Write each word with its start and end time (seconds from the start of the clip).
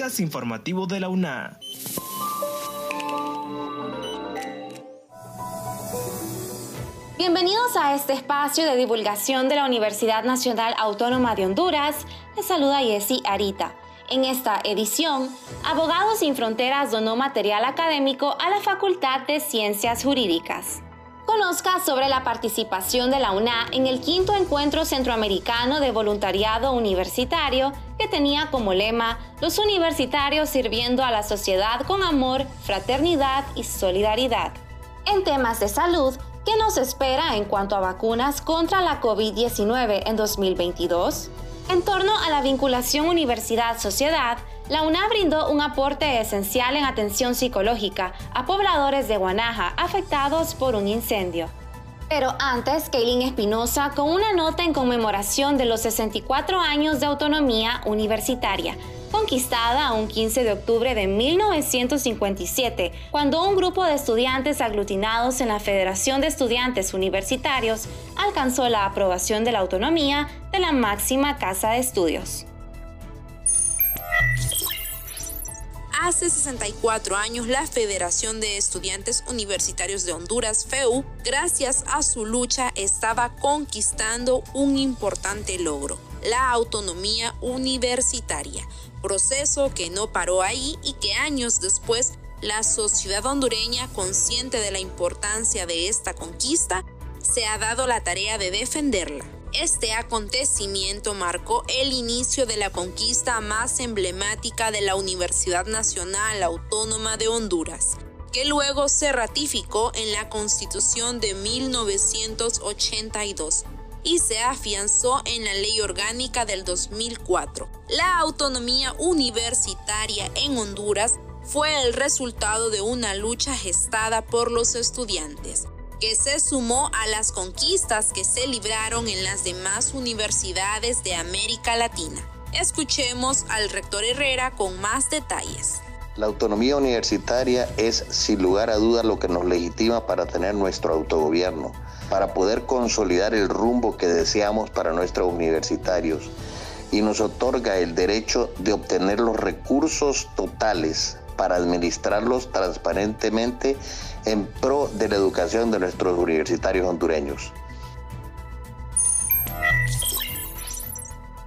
informativo 0.00 0.86
de 0.86 0.98
la 0.98 1.10
UNA. 1.10 1.60
Bienvenidos 7.18 7.76
a 7.76 7.94
este 7.94 8.14
espacio 8.14 8.64
de 8.64 8.76
divulgación 8.76 9.50
de 9.50 9.56
la 9.56 9.66
Universidad 9.66 10.24
Nacional 10.24 10.74
Autónoma 10.78 11.34
de 11.34 11.44
Honduras. 11.44 12.06
Les 12.34 12.46
saluda 12.46 12.78
Jessy 12.78 13.20
Arita. 13.26 13.74
En 14.08 14.24
esta 14.24 14.60
edición, 14.64 15.28
Abogados 15.64 16.20
sin 16.20 16.34
Fronteras 16.34 16.90
donó 16.90 17.14
material 17.14 17.66
académico 17.66 18.38
a 18.40 18.48
la 18.48 18.60
Facultad 18.60 19.26
de 19.26 19.38
Ciencias 19.38 20.02
Jurídicas. 20.02 20.80
Conozca 21.26 21.78
sobre 21.84 22.08
la 22.08 22.24
participación 22.24 23.10
de 23.10 23.20
la 23.20 23.32
UNA 23.32 23.66
en 23.72 23.86
el 23.86 24.00
quinto 24.00 24.34
encuentro 24.34 24.86
centroamericano 24.86 25.78
de 25.78 25.92
voluntariado 25.92 26.72
universitario 26.72 27.72
que 28.00 28.08
tenía 28.08 28.50
como 28.50 28.72
lema 28.72 29.18
Los 29.40 29.58
universitarios 29.58 30.48
sirviendo 30.48 31.04
a 31.04 31.10
la 31.10 31.22
sociedad 31.22 31.82
con 31.86 32.02
amor, 32.02 32.46
fraternidad 32.64 33.44
y 33.54 33.64
solidaridad. 33.64 34.52
En 35.04 35.22
temas 35.22 35.60
de 35.60 35.68
salud, 35.68 36.16
¿qué 36.46 36.56
nos 36.56 36.78
espera 36.78 37.36
en 37.36 37.44
cuanto 37.44 37.76
a 37.76 37.80
vacunas 37.80 38.40
contra 38.40 38.80
la 38.80 39.02
COVID-19 39.02 40.04
en 40.06 40.16
2022? 40.16 41.30
En 41.68 41.82
torno 41.82 42.12
a 42.18 42.30
la 42.30 42.40
vinculación 42.40 43.06
universidad-sociedad, 43.06 44.38
la 44.70 44.82
UNA 44.82 45.06
brindó 45.08 45.50
un 45.50 45.60
aporte 45.60 46.20
esencial 46.20 46.76
en 46.76 46.84
atención 46.84 47.34
psicológica 47.34 48.14
a 48.32 48.46
pobladores 48.46 49.08
de 49.08 49.18
Guanaja 49.18 49.74
afectados 49.76 50.54
por 50.54 50.74
un 50.74 50.88
incendio. 50.88 51.48
Pero 52.10 52.34
antes, 52.40 52.90
Kaylin 52.90 53.22
Espinosa 53.22 53.92
con 53.94 54.10
una 54.10 54.32
nota 54.32 54.64
en 54.64 54.72
conmemoración 54.72 55.56
de 55.56 55.64
los 55.64 55.82
64 55.82 56.58
años 56.58 56.98
de 56.98 57.06
autonomía 57.06 57.82
universitaria, 57.86 58.76
conquistada 59.12 59.92
un 59.92 60.08
15 60.08 60.42
de 60.42 60.52
octubre 60.52 60.96
de 60.96 61.06
1957, 61.06 62.90
cuando 63.12 63.46
un 63.46 63.54
grupo 63.54 63.84
de 63.84 63.94
estudiantes 63.94 64.60
aglutinados 64.60 65.40
en 65.40 65.46
la 65.46 65.60
Federación 65.60 66.20
de 66.20 66.26
Estudiantes 66.26 66.94
Universitarios 66.94 67.86
alcanzó 68.16 68.68
la 68.68 68.86
aprobación 68.86 69.44
de 69.44 69.52
la 69.52 69.60
autonomía 69.60 70.26
de 70.50 70.58
la 70.58 70.72
máxima 70.72 71.38
casa 71.38 71.70
de 71.70 71.78
estudios. 71.78 72.44
Hace 76.10 76.28
64 76.28 77.16
años, 77.16 77.46
la 77.46 77.64
Federación 77.68 78.40
de 78.40 78.56
Estudiantes 78.56 79.22
Universitarios 79.28 80.04
de 80.04 80.12
Honduras, 80.12 80.66
FEU, 80.66 81.04
gracias 81.22 81.84
a 81.86 82.02
su 82.02 82.26
lucha, 82.26 82.72
estaba 82.74 83.36
conquistando 83.36 84.42
un 84.52 84.76
importante 84.76 85.56
logro, 85.60 86.00
la 86.24 86.50
autonomía 86.50 87.36
universitaria, 87.40 88.66
proceso 89.00 89.72
que 89.72 89.88
no 89.88 90.12
paró 90.12 90.42
ahí 90.42 90.76
y 90.82 90.94
que 90.94 91.12
años 91.12 91.60
después 91.60 92.14
la 92.42 92.64
sociedad 92.64 93.24
hondureña, 93.24 93.86
consciente 93.92 94.58
de 94.58 94.72
la 94.72 94.80
importancia 94.80 95.64
de 95.64 95.86
esta 95.86 96.12
conquista, 96.12 96.84
se 97.22 97.46
ha 97.46 97.56
dado 97.56 97.86
la 97.86 98.02
tarea 98.02 98.36
de 98.36 98.50
defenderla. 98.50 99.24
Este 99.52 99.94
acontecimiento 99.94 101.12
marcó 101.12 101.64
el 101.66 101.92
inicio 101.92 102.46
de 102.46 102.56
la 102.56 102.70
conquista 102.70 103.40
más 103.40 103.80
emblemática 103.80 104.70
de 104.70 104.80
la 104.80 104.94
Universidad 104.94 105.66
Nacional 105.66 106.44
Autónoma 106.44 107.16
de 107.16 107.26
Honduras, 107.26 107.96
que 108.32 108.44
luego 108.44 108.88
se 108.88 109.10
ratificó 109.10 109.90
en 109.96 110.12
la 110.12 110.28
Constitución 110.28 111.18
de 111.18 111.34
1982 111.34 113.64
y 114.04 114.20
se 114.20 114.38
afianzó 114.38 115.20
en 115.24 115.44
la 115.44 115.54
Ley 115.54 115.80
Orgánica 115.80 116.44
del 116.44 116.64
2004. 116.64 117.68
La 117.88 118.20
autonomía 118.20 118.94
universitaria 118.98 120.30
en 120.36 120.56
Honduras 120.58 121.14
fue 121.42 121.82
el 121.82 121.92
resultado 121.92 122.70
de 122.70 122.82
una 122.82 123.14
lucha 123.14 123.56
gestada 123.56 124.24
por 124.24 124.52
los 124.52 124.76
estudiantes 124.76 125.66
que 126.00 126.16
se 126.16 126.40
sumó 126.40 126.90
a 126.94 127.06
las 127.08 127.30
conquistas 127.30 128.12
que 128.12 128.24
se 128.24 128.46
libraron 128.46 129.06
en 129.06 129.22
las 129.22 129.44
demás 129.44 129.92
universidades 129.92 131.04
de 131.04 131.14
América 131.14 131.76
Latina. 131.76 132.22
Escuchemos 132.58 133.44
al 133.50 133.68
rector 133.68 134.02
Herrera 134.02 134.52
con 134.56 134.80
más 134.80 135.10
detalles. 135.10 135.82
La 136.16 136.26
autonomía 136.26 136.76
universitaria 136.76 137.68
es 137.76 138.04
sin 138.08 138.42
lugar 138.42 138.70
a 138.70 138.76
dudas 138.76 139.04
lo 139.04 139.18
que 139.18 139.28
nos 139.28 139.44
legitima 139.44 140.06
para 140.06 140.26
tener 140.26 140.54
nuestro 140.54 140.94
autogobierno, 140.94 141.72
para 142.08 142.32
poder 142.32 142.64
consolidar 142.64 143.34
el 143.34 143.48
rumbo 143.48 143.96
que 143.96 144.08
deseamos 144.08 144.70
para 144.70 144.92
nuestros 144.92 145.32
universitarios 145.32 146.30
y 146.90 147.02
nos 147.02 147.20
otorga 147.20 147.78
el 147.78 147.94
derecho 147.94 148.50
de 148.58 148.72
obtener 148.72 149.20
los 149.20 149.36
recursos 149.36 150.28
totales 150.34 151.18
para 151.40 151.56
administrarlos 151.56 152.52
transparentemente 152.52 153.74
en 154.26 154.44
pro 154.44 154.90
de 154.92 155.08
la 155.08 155.14
educación 155.14 155.70
de 155.70 155.78
nuestros 155.78 156.18
universitarios 156.18 156.86
hondureños. 156.86 157.50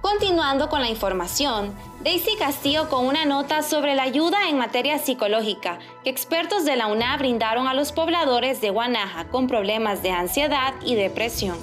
Continuando 0.00 0.68
con 0.68 0.80
la 0.80 0.88
información, 0.88 1.72
Daisy 2.00 2.34
Castillo 2.36 2.88
con 2.88 3.06
una 3.06 3.24
nota 3.24 3.62
sobre 3.62 3.94
la 3.94 4.02
ayuda 4.02 4.48
en 4.48 4.58
materia 4.58 4.98
psicológica 4.98 5.78
que 6.02 6.10
expertos 6.10 6.64
de 6.64 6.74
la 6.74 6.88
UNA 6.88 7.16
brindaron 7.16 7.68
a 7.68 7.74
los 7.74 7.92
pobladores 7.92 8.60
de 8.60 8.70
Guanaja 8.70 9.26
con 9.26 9.46
problemas 9.46 10.02
de 10.02 10.10
ansiedad 10.10 10.74
y 10.84 10.96
depresión. 10.96 11.56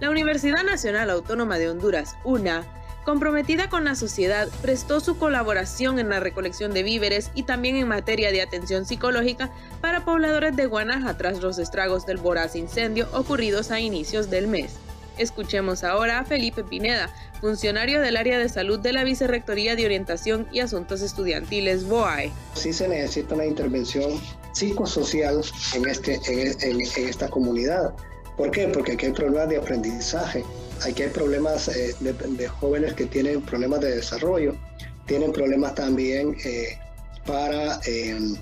La 0.00 0.08
Universidad 0.08 0.62
Nacional 0.64 1.10
Autónoma 1.10 1.58
de 1.58 1.68
Honduras, 1.68 2.16
UNA, 2.24 2.79
comprometida 3.04 3.68
con 3.68 3.84
la 3.84 3.94
sociedad, 3.94 4.48
prestó 4.62 5.00
su 5.00 5.18
colaboración 5.18 5.98
en 5.98 6.08
la 6.08 6.20
recolección 6.20 6.72
de 6.72 6.82
víveres 6.82 7.30
y 7.34 7.44
también 7.44 7.76
en 7.76 7.88
materia 7.88 8.32
de 8.32 8.42
atención 8.42 8.86
psicológica 8.86 9.50
para 9.80 10.04
pobladores 10.04 10.56
de 10.56 10.66
Guanaja 10.66 11.16
tras 11.16 11.40
los 11.40 11.58
estragos 11.58 12.06
del 12.06 12.18
voraz 12.18 12.56
incendio 12.56 13.08
ocurridos 13.12 13.70
a 13.70 13.80
inicios 13.80 14.30
del 14.30 14.46
mes. 14.46 14.74
Escuchemos 15.18 15.84
ahora 15.84 16.18
a 16.18 16.24
Felipe 16.24 16.64
Pineda, 16.64 17.14
funcionario 17.40 18.00
del 18.00 18.16
área 18.16 18.38
de 18.38 18.48
salud 18.48 18.78
de 18.78 18.94
la 18.94 19.04
Vicerrectoría 19.04 19.76
de 19.76 19.84
Orientación 19.84 20.46
y 20.50 20.60
Asuntos 20.60 21.02
Estudiantiles 21.02 21.86
BOAE. 21.86 22.32
Sí 22.54 22.72
se 22.72 22.88
necesita 22.88 23.34
una 23.34 23.44
intervención 23.44 24.18
psicosocial 24.52 25.42
en, 25.74 25.88
este, 25.88 26.20
en, 26.70 26.80
esta 26.80 27.28
comunidad. 27.28 27.92
¿Por 28.36 28.50
qué? 28.50 28.68
Porque 28.68 28.92
aquí 28.92 29.06
hay 29.06 29.12
problemas 29.12 29.48
de 29.50 29.58
aprendizaje, 29.58 30.44
aquí 30.84 31.02
hay 31.02 31.10
problemas 31.10 31.68
eh, 31.68 31.94
de, 32.00 32.48
jóvenes 32.48 32.94
que 32.94 33.06
tienen 33.06 33.42
problemas 33.42 33.80
de 33.80 33.96
desarrollo, 33.96 34.56
tienen 35.06 35.32
problemas 35.32 35.74
también 35.74 36.36
eh, 36.44 36.78
para 37.26 37.80
em, 37.84 38.36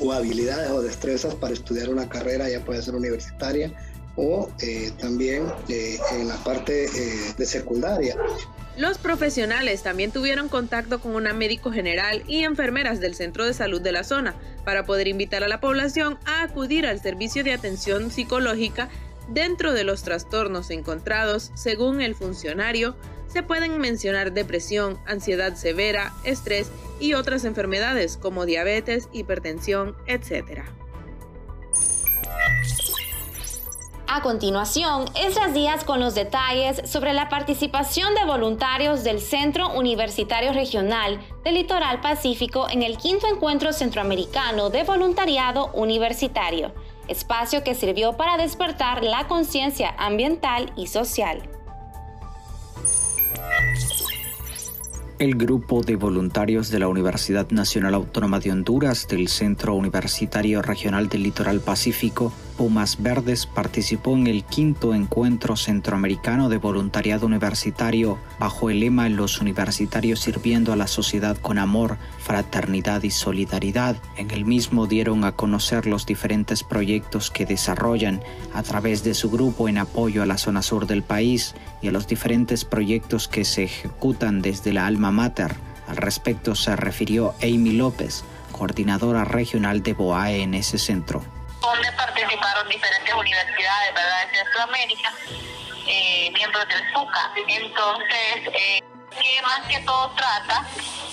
o 0.00 0.12
habilidades 0.12 0.70
o 0.70 0.82
destrezas 0.82 1.34
para 1.34 1.54
estudiar 1.54 1.88
una 1.88 2.08
carrera, 2.08 2.48
ya 2.48 2.64
puede 2.64 2.82
ser 2.82 2.94
universitaria 2.94 3.72
o 4.16 4.48
eh, 4.62 4.90
también 4.98 5.44
en 5.68 6.28
la 6.28 6.36
parte 6.36 6.88
de 7.36 7.46
secundaria. 7.46 8.16
Los 8.78 8.96
profesionales 8.96 9.82
también 9.82 10.10
tuvieron 10.10 10.48
contacto 10.48 11.00
con 11.00 11.14
una 11.14 11.34
médico 11.34 11.70
general 11.70 12.22
y 12.26 12.44
enfermeras 12.44 12.98
del 12.98 13.14
centro 13.14 13.44
de 13.44 13.52
salud 13.52 13.80
de 13.80 13.92
la 13.92 14.04
zona 14.04 14.34
para 14.64 14.86
poder 14.86 15.08
invitar 15.08 15.44
a 15.44 15.48
la 15.48 15.60
población 15.60 16.18
a 16.24 16.42
acudir 16.42 16.86
al 16.86 17.00
servicio 17.00 17.44
de 17.44 17.52
atención 17.52 18.10
psicológica 18.10 18.88
Dentro 19.28 19.72
de 19.72 19.84
los 19.84 20.02
trastornos 20.02 20.70
encontrados, 20.70 21.50
según 21.54 22.00
el 22.00 22.14
funcionario, 22.14 22.96
se 23.26 23.42
pueden 23.42 23.78
mencionar 23.78 24.32
depresión, 24.32 24.98
ansiedad 25.04 25.54
severa, 25.56 26.12
estrés 26.24 26.70
y 27.00 27.14
otras 27.14 27.44
enfermedades 27.44 28.16
como 28.16 28.46
diabetes, 28.46 29.08
hipertensión, 29.12 29.96
etc. 30.06 30.62
A 34.08 34.22
continuación, 34.22 35.06
Esdras 35.16 35.52
Díaz 35.52 35.82
con 35.82 35.98
los 35.98 36.14
detalles 36.14 36.88
sobre 36.88 37.12
la 37.12 37.28
participación 37.28 38.14
de 38.14 38.24
voluntarios 38.24 39.02
del 39.02 39.20
Centro 39.20 39.74
Universitario 39.74 40.52
Regional 40.52 41.20
del 41.42 41.54
Litoral 41.54 42.00
Pacífico 42.00 42.68
en 42.70 42.84
el 42.84 42.96
quinto 42.96 43.26
encuentro 43.26 43.72
centroamericano 43.72 44.70
de 44.70 44.84
voluntariado 44.84 45.72
universitario 45.74 46.72
espacio 47.08 47.62
que 47.64 47.74
sirvió 47.74 48.14
para 48.14 48.36
despertar 48.36 49.02
la 49.02 49.26
conciencia 49.28 49.94
ambiental 49.98 50.72
y 50.76 50.86
social. 50.86 51.48
El 55.18 55.34
grupo 55.36 55.82
de 55.82 55.96
voluntarios 55.96 56.70
de 56.70 56.78
la 56.78 56.88
Universidad 56.88 57.50
Nacional 57.50 57.94
Autónoma 57.94 58.38
de 58.38 58.52
Honduras 58.52 59.08
del 59.08 59.28
Centro 59.28 59.74
Universitario 59.74 60.60
Regional 60.60 61.08
del 61.08 61.22
Litoral 61.22 61.60
Pacífico 61.60 62.32
Pumas 62.56 63.02
Verdes 63.02 63.44
participó 63.44 64.14
en 64.16 64.26
el 64.26 64.42
quinto 64.42 64.94
encuentro 64.94 65.56
centroamericano 65.56 66.48
de 66.48 66.56
voluntariado 66.56 67.26
universitario 67.26 68.18
bajo 68.38 68.70
el 68.70 68.80
lema 68.80 69.10
Los 69.10 69.42
universitarios 69.42 70.20
sirviendo 70.20 70.72
a 70.72 70.76
la 70.76 70.86
sociedad 70.86 71.36
con 71.36 71.58
amor, 71.58 71.98
fraternidad 72.18 73.02
y 73.02 73.10
solidaridad. 73.10 73.96
En 74.16 74.30
el 74.30 74.46
mismo 74.46 74.86
dieron 74.86 75.24
a 75.24 75.32
conocer 75.32 75.86
los 75.86 76.06
diferentes 76.06 76.62
proyectos 76.62 77.30
que 77.30 77.44
desarrollan 77.44 78.22
a 78.54 78.62
través 78.62 79.04
de 79.04 79.12
su 79.12 79.30
grupo 79.30 79.68
en 79.68 79.76
apoyo 79.76 80.22
a 80.22 80.26
la 80.26 80.38
zona 80.38 80.62
sur 80.62 80.86
del 80.86 81.02
país 81.02 81.54
y 81.82 81.88
a 81.88 81.92
los 81.92 82.06
diferentes 82.06 82.64
proyectos 82.64 83.28
que 83.28 83.44
se 83.44 83.64
ejecutan 83.64 84.40
desde 84.40 84.72
la 84.72 84.86
alma 84.86 85.10
mater. 85.10 85.54
Al 85.86 85.98
respecto 85.98 86.54
se 86.54 86.74
refirió 86.74 87.34
Amy 87.42 87.72
López, 87.72 88.24
coordinadora 88.50 89.24
regional 89.24 89.82
de 89.82 89.92
BOAE 89.92 90.42
en 90.42 90.54
ese 90.54 90.78
centro 90.78 91.35
donde 91.66 91.90
participaron 91.92 92.68
diferentes 92.68 93.14
universidades 93.14 93.94
¿verdad? 93.94 94.28
de 94.28 94.38
Centroamérica, 94.38 95.12
eh, 95.86 96.30
miembros 96.32 96.68
del 96.68 96.92
SUCA. 96.92 97.32
Entonces, 97.48 98.54
eh, 98.54 98.82
que 99.10 99.42
más 99.42 99.66
que 99.68 99.80
todo 99.80 100.10
trata 100.10 100.66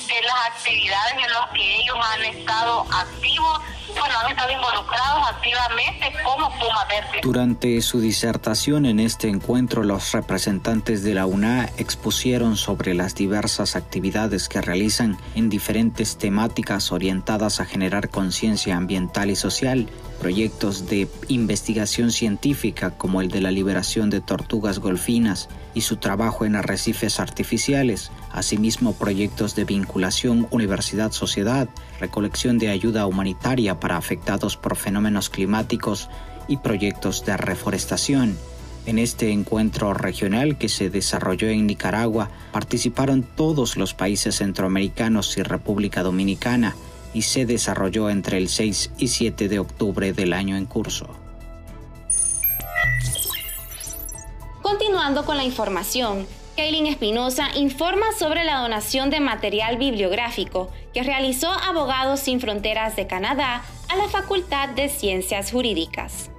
de 0.08 0.22
las 0.22 0.58
actividades 0.58 1.14
en 1.14 1.32
las 1.32 1.50
que 1.54 1.76
ellos 1.76 1.98
han 2.02 2.24
estado 2.24 2.86
activos, 2.92 3.62
bueno, 3.88 4.20
han 4.20 4.32
estado 4.32 4.52
involucrados 4.52 5.28
activamente 5.30 6.14
como 6.24 6.50
Puma 6.60 6.86
Verde. 6.90 7.20
Durante 7.22 7.82
su 7.82 8.00
disertación 8.00 8.86
en 8.86 9.00
este 9.00 9.30
encuentro, 9.30 9.84
los 9.84 10.12
representantes 10.12 11.04
de 11.04 11.14
la 11.14 11.26
UNA 11.26 11.70
expusieron 11.78 12.58
sobre 12.58 12.94
las 12.94 13.16
diversas 13.16 13.76
actividades 13.76 14.50
que 14.50 14.62
realizan 14.62 15.18
en 15.36 15.50
diferentes 15.50 16.18
temáticas 16.18 16.92
orientadas 16.92 17.60
a 17.60 17.66
generar 17.66 18.10
conciencia 18.10 18.76
ambiental 18.76 19.30
y 19.30 19.36
social, 19.36 19.90
proyectos 20.24 20.88
de 20.88 21.10
investigación 21.28 22.10
científica 22.10 22.92
como 22.92 23.20
el 23.20 23.28
de 23.28 23.42
la 23.42 23.52
liberación 23.52 24.10
de 24.10 24.22
tortugas 24.22 24.80
golfinas 24.80 25.50
y 25.74 25.82
su 25.82 25.98
trabajo 25.98 26.46
en 26.46 26.56
arrecifes 26.56 27.20
artificiales, 27.20 28.10
asimismo 28.32 28.94
proyectos 28.94 29.54
de 29.54 29.66
vinculación 29.66 30.48
universidad-sociedad, 30.50 31.68
recolección 32.00 32.58
de 32.58 32.70
ayuda 32.70 33.06
humanitaria 33.06 33.82
para 33.82 33.98
afectados 33.98 34.56
por 34.56 34.78
fenómenos 34.78 35.30
climáticos 35.30 36.08
y 36.48 36.56
proyectos 36.56 37.26
de 37.26 37.36
reforestación. 37.36 38.38
En 38.86 39.00
este 39.00 39.30
encuentro 39.32 39.94
regional 39.94 40.58
que 40.58 40.70
se 40.70 40.90
desarrolló 40.90 41.50
en 41.50 41.68
Nicaragua 41.68 42.30
participaron 42.54 43.24
todos 43.24 43.76
los 43.76 43.94
países 43.94 44.38
centroamericanos 44.38 45.38
y 45.38 45.44
República 45.44 46.02
Dominicana 46.02 46.76
y 47.14 47.24
se 47.24 47.46
desarrolló 47.46 48.10
entre 48.10 48.38
el 48.38 48.50
6 48.50 48.92
y 48.98 49.08
7 49.08 49.48
de 49.48 49.60
octubre 49.60 50.14
del 50.14 50.34
año 50.34 50.56
en 50.58 50.66
curso. 50.66 51.08
Continuando 54.62 55.26
con 55.26 55.38
la 55.38 55.44
información, 55.44 56.26
Kaylin 56.56 56.86
Espinosa 56.86 57.50
informa 57.56 58.06
sobre 58.18 58.44
la 58.44 58.60
donación 58.60 59.10
de 59.10 59.20
material 59.20 59.78
bibliográfico 59.78 60.72
que 60.94 61.04
realizó 61.04 61.50
Abogados 61.50 62.20
Sin 62.20 62.40
Fronteras 62.40 62.96
de 62.96 63.08
Canadá 63.08 63.64
a 63.90 63.96
la 63.96 64.08
Facultad 64.08 64.70
de 64.70 64.88
Ciencias 64.90 65.52
Jurídicas. 65.52 66.30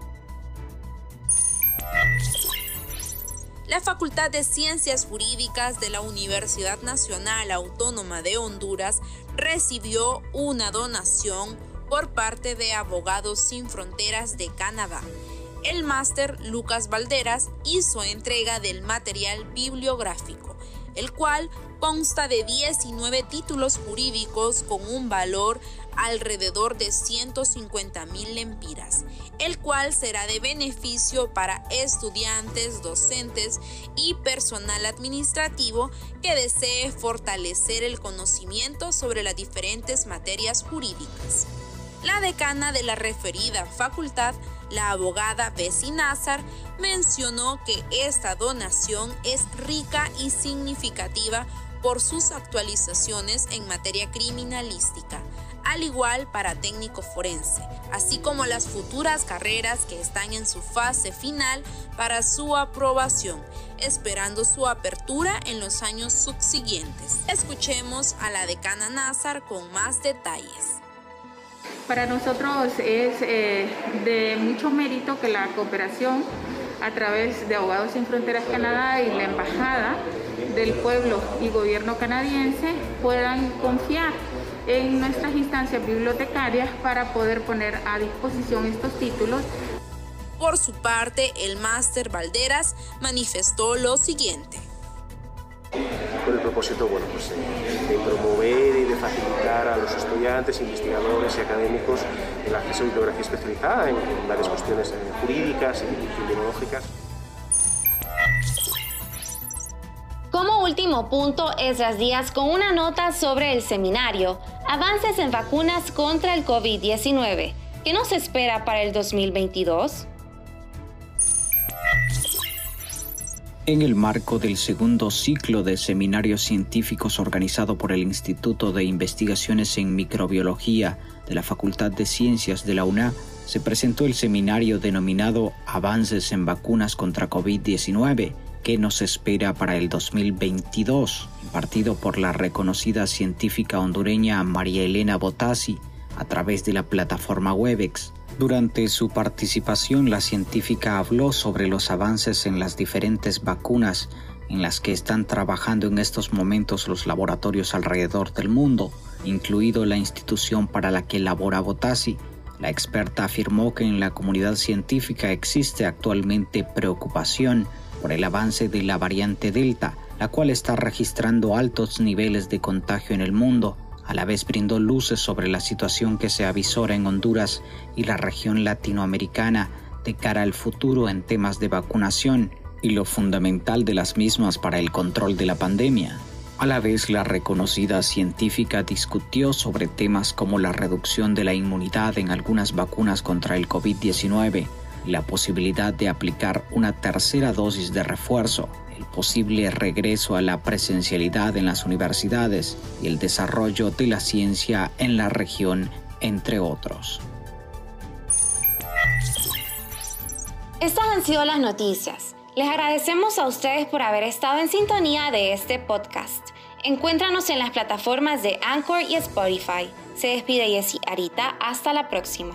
La 3.66 3.80
Facultad 3.80 4.30
de 4.30 4.44
Ciencias 4.44 5.06
Jurídicas 5.06 5.80
de 5.80 5.90
la 5.90 6.00
Universidad 6.00 6.80
Nacional 6.82 7.50
Autónoma 7.50 8.22
de 8.22 8.36
Honduras 8.36 9.00
recibió 9.36 10.22
una 10.32 10.70
donación 10.70 11.56
por 11.88 12.10
parte 12.10 12.54
de 12.54 12.72
Abogados 12.72 13.40
Sin 13.40 13.68
Fronteras 13.68 14.36
de 14.36 14.48
Canadá. 14.48 15.02
El 15.62 15.82
máster 15.82 16.38
Lucas 16.40 16.88
Valderas 16.88 17.48
hizo 17.64 18.02
entrega 18.02 18.60
del 18.60 18.82
material 18.82 19.44
bibliográfico, 19.54 20.56
el 20.94 21.12
cual 21.12 21.50
consta 21.80 22.28
de 22.28 22.44
19 22.44 23.22
títulos 23.24 23.78
jurídicos 23.78 24.62
con 24.62 24.86
un 24.86 25.08
valor 25.08 25.60
alrededor 25.96 26.76
de 26.76 26.90
150 26.90 28.06
mil 28.06 28.34
lempiras, 28.34 29.04
el 29.38 29.58
cual 29.58 29.92
será 29.92 30.26
de 30.26 30.40
beneficio 30.40 31.32
para 31.32 31.64
estudiantes, 31.70 32.82
docentes 32.82 33.60
y 33.96 34.14
personal 34.14 34.86
administrativo 34.86 35.90
que 36.22 36.34
desee 36.34 36.90
fortalecer 36.90 37.84
el 37.84 38.00
conocimiento 38.00 38.92
sobre 38.92 39.22
las 39.22 39.36
diferentes 39.36 40.06
materias 40.06 40.62
jurídicas. 40.62 41.46
La 42.02 42.20
decana 42.20 42.72
de 42.72 42.82
la 42.82 42.96
referida 42.96 43.64
facultad 43.64 44.34
la 44.70 44.90
abogada 44.90 45.50
Bessie 45.50 45.92
Nazar 45.92 46.40
mencionó 46.78 47.62
que 47.64 47.84
esta 47.90 48.34
donación 48.34 49.14
es 49.24 49.46
rica 49.56 50.10
y 50.18 50.30
significativa 50.30 51.46
por 51.84 52.00
sus 52.00 52.32
actualizaciones 52.32 53.46
en 53.50 53.68
materia 53.68 54.10
criminalística, 54.10 55.20
al 55.64 55.82
igual 55.82 56.26
para 56.30 56.54
técnico 56.54 57.02
forense, 57.02 57.62
así 57.92 58.18
como 58.18 58.46
las 58.46 58.66
futuras 58.66 59.24
carreras 59.24 59.80
que 59.86 60.00
están 60.00 60.32
en 60.32 60.46
su 60.46 60.62
fase 60.62 61.12
final 61.12 61.62
para 61.96 62.22
su 62.22 62.56
aprobación, 62.56 63.38
esperando 63.78 64.46
su 64.46 64.66
apertura 64.66 65.38
en 65.44 65.60
los 65.60 65.82
años 65.82 66.14
subsiguientes. 66.14 67.20
Escuchemos 67.28 68.16
a 68.20 68.30
la 68.30 68.46
decana 68.46 68.88
Nazar 68.88 69.42
con 69.42 69.70
más 69.72 70.02
detalles. 70.02 70.78
Para 71.86 72.06
nosotros 72.06 72.72
es 72.78 73.16
eh, 73.20 73.68
de 74.04 74.36
mucho 74.36 74.70
mérito 74.70 75.20
que 75.20 75.28
la 75.28 75.48
cooperación 75.48 76.24
a 76.84 76.90
través 76.90 77.48
de 77.48 77.54
Abogados 77.54 77.92
Sin 77.92 78.04
Fronteras 78.04 78.44
Canadá 78.50 79.00
y 79.00 79.08
la 79.08 79.24
Embajada 79.24 79.96
del 80.54 80.74
pueblo 80.74 81.18
y 81.40 81.48
gobierno 81.48 81.96
canadiense 81.96 82.74
puedan 83.00 83.48
confiar 83.62 84.12
en 84.66 85.00
nuestras 85.00 85.34
instancias 85.34 85.84
bibliotecarias 85.86 86.68
para 86.82 87.14
poder 87.14 87.40
poner 87.40 87.74
a 87.86 87.98
disposición 87.98 88.66
estos 88.66 88.92
títulos. 88.98 89.40
Por 90.38 90.58
su 90.58 90.72
parte, 90.72 91.32
el 91.38 91.56
máster 91.56 92.10
Valderas 92.10 92.76
manifestó 93.00 93.76
lo 93.76 93.96
siguiente 93.96 94.58
con 96.24 96.34
el 96.34 96.40
propósito 96.40 96.86
bueno, 96.86 97.06
pues, 97.12 97.30
de 97.30 97.98
promover 97.98 98.63
facilitar 99.08 99.68
a 99.68 99.76
los 99.76 99.94
estudiantes, 99.94 100.60
investigadores 100.60 101.36
y 101.36 101.40
académicos 101.40 102.00
el 102.46 102.54
acceso 102.54 102.82
a 102.82 102.86
bibliografía 102.86 103.20
especializada 103.20 103.90
en, 103.90 103.96
varias 104.28 104.48
cuestiones 104.48 104.94
jurídicas 105.20 105.82
y 105.82 106.22
epidemiológicas. 106.22 106.84
Como 110.30 110.64
último 110.64 111.08
punto, 111.08 111.50
Esdras 111.58 111.98
Díaz 111.98 112.32
con 112.32 112.50
una 112.50 112.72
nota 112.72 113.12
sobre 113.12 113.52
el 113.52 113.62
seminario 113.62 114.38
Avances 114.66 115.18
en 115.18 115.30
vacunas 115.30 115.92
contra 115.92 116.34
el 116.34 116.44
COVID-19. 116.44 117.52
¿Qué 117.84 117.92
nos 117.92 118.12
espera 118.12 118.64
para 118.64 118.82
el 118.82 118.92
2022? 118.92 120.06
En 123.66 123.80
el 123.80 123.94
marco 123.94 124.38
del 124.38 124.58
segundo 124.58 125.10
ciclo 125.10 125.62
de 125.62 125.78
seminarios 125.78 126.42
científicos 126.42 127.18
organizado 127.18 127.78
por 127.78 127.92
el 127.92 128.02
Instituto 128.02 128.72
de 128.72 128.84
Investigaciones 128.84 129.78
en 129.78 129.96
Microbiología 129.96 130.98
de 131.26 131.34
la 131.34 131.42
Facultad 131.42 131.90
de 131.90 132.04
Ciencias 132.04 132.66
de 132.66 132.74
la 132.74 132.84
UNA, 132.84 133.14
se 133.46 133.60
presentó 133.60 134.04
el 134.04 134.12
seminario 134.12 134.80
denominado 134.80 135.54
Avances 135.64 136.30
en 136.32 136.44
vacunas 136.44 136.94
contra 136.94 137.30
COVID-19, 137.30 138.34
que 138.62 138.76
nos 138.76 139.00
espera 139.00 139.54
para 139.54 139.76
el 139.76 139.88
2022, 139.88 141.30
impartido 141.44 141.94
por 141.94 142.18
la 142.18 142.34
reconocida 142.34 143.06
científica 143.06 143.80
hondureña 143.80 144.44
María 144.44 144.82
Elena 144.82 145.16
Botassi 145.16 145.78
a 146.18 146.26
través 146.26 146.66
de 146.66 146.74
la 146.74 146.82
plataforma 146.82 147.54
Webex. 147.54 148.12
Durante 148.38 148.88
su 148.88 149.10
participación, 149.10 150.10
la 150.10 150.20
científica 150.20 150.98
habló 150.98 151.30
sobre 151.30 151.68
los 151.68 151.92
avances 151.92 152.46
en 152.46 152.58
las 152.58 152.76
diferentes 152.76 153.44
vacunas 153.44 154.08
en 154.48 154.60
las 154.60 154.80
que 154.80 154.90
están 154.90 155.24
trabajando 155.24 155.86
en 155.86 155.98
estos 155.98 156.32
momentos 156.32 156.88
los 156.88 157.06
laboratorios 157.06 157.74
alrededor 157.74 158.32
del 158.34 158.48
mundo, 158.48 158.92
incluido 159.24 159.86
la 159.86 159.96
institución 159.96 160.66
para 160.66 160.90
la 160.90 161.02
que 161.02 161.20
labora 161.20 161.60
Botassi. 161.60 162.18
La 162.58 162.70
experta 162.70 163.24
afirmó 163.24 163.72
que 163.72 163.84
en 163.84 164.00
la 164.00 164.10
comunidad 164.10 164.56
científica 164.56 165.30
existe 165.30 165.86
actualmente 165.86 166.64
preocupación 166.64 167.68
por 168.02 168.10
el 168.10 168.24
avance 168.24 168.68
de 168.68 168.82
la 168.82 168.98
variante 168.98 169.52
Delta, 169.52 169.94
la 170.18 170.26
cual 170.26 170.50
está 170.50 170.74
registrando 170.74 171.56
altos 171.56 172.00
niveles 172.00 172.48
de 172.48 172.60
contagio 172.60 173.14
en 173.14 173.20
el 173.20 173.32
mundo 173.32 173.76
a 174.06 174.14
la 174.14 174.24
vez 174.24 174.44
brindó 174.44 174.78
luces 174.78 175.20
sobre 175.20 175.48
la 175.48 175.60
situación 175.60 176.18
que 176.18 176.30
se 176.30 176.44
avisora 176.44 176.94
en 176.94 177.06
Honduras 177.06 177.62
y 177.96 178.04
la 178.04 178.16
región 178.16 178.64
latinoamericana 178.64 179.70
de 180.04 180.14
cara 180.14 180.42
al 180.42 180.52
futuro 180.52 181.08
en 181.08 181.22
temas 181.22 181.58
de 181.58 181.68
vacunación 181.68 182.50
y 182.82 182.90
lo 182.90 183.04
fundamental 183.04 183.84
de 183.84 183.94
las 183.94 184.16
mismas 184.16 184.58
para 184.58 184.78
el 184.78 184.90
control 184.90 185.36
de 185.36 185.46
la 185.46 185.54
pandemia. 185.54 186.18
A 186.58 186.66
la 186.66 186.80
vez, 186.80 187.10
la 187.10 187.24
reconocida 187.24 188.02
científica 188.02 188.82
discutió 188.82 189.52
sobre 189.52 189.88
temas 189.88 190.32
como 190.32 190.58
la 190.58 190.72
reducción 190.72 191.34
de 191.34 191.44
la 191.44 191.54
inmunidad 191.54 192.18
en 192.18 192.30
algunas 192.30 192.74
vacunas 192.74 193.22
contra 193.22 193.56
el 193.56 193.68
COVID-19, 193.68 194.66
y 195.06 195.10
la 195.10 195.22
posibilidad 195.22 195.92
de 195.92 196.08
aplicar 196.08 196.64
una 196.70 196.92
tercera 196.92 197.52
dosis 197.52 197.92
de 197.92 198.02
refuerzo, 198.02 198.68
posible 199.14 199.70
regreso 199.70 200.36
a 200.36 200.42
la 200.42 200.62
presencialidad 200.62 201.56
en 201.56 201.66
las 201.66 201.84
universidades 201.84 202.76
y 203.00 203.06
el 203.06 203.18
desarrollo 203.18 203.90
de 203.90 204.08
la 204.08 204.20
ciencia 204.20 204.90
en 204.98 205.16
la 205.16 205.28
región, 205.28 205.90
entre 206.20 206.58
otros. 206.58 207.20
Estas 210.80 211.04
han 211.14 211.24
sido 211.24 211.44
las 211.44 211.60
noticias. 211.60 212.34
Les 212.56 212.68
agradecemos 212.68 213.38
a 213.38 213.46
ustedes 213.46 213.86
por 213.86 214.02
haber 214.02 214.24
estado 214.24 214.60
en 214.60 214.68
sintonía 214.68 215.30
de 215.30 215.52
este 215.52 215.78
podcast. 215.78 216.48
Encuéntranos 216.82 217.48
en 217.50 217.58
las 217.58 217.70
plataformas 217.70 218.42
de 218.42 218.58
Anchor 218.62 219.02
y 219.08 219.14
Spotify. 219.14 219.88
Se 220.14 220.28
despide 220.28 220.66
Jessy 220.66 220.98
Arita. 221.06 221.56
Hasta 221.60 221.92
la 221.92 222.08
próxima. 222.08 222.54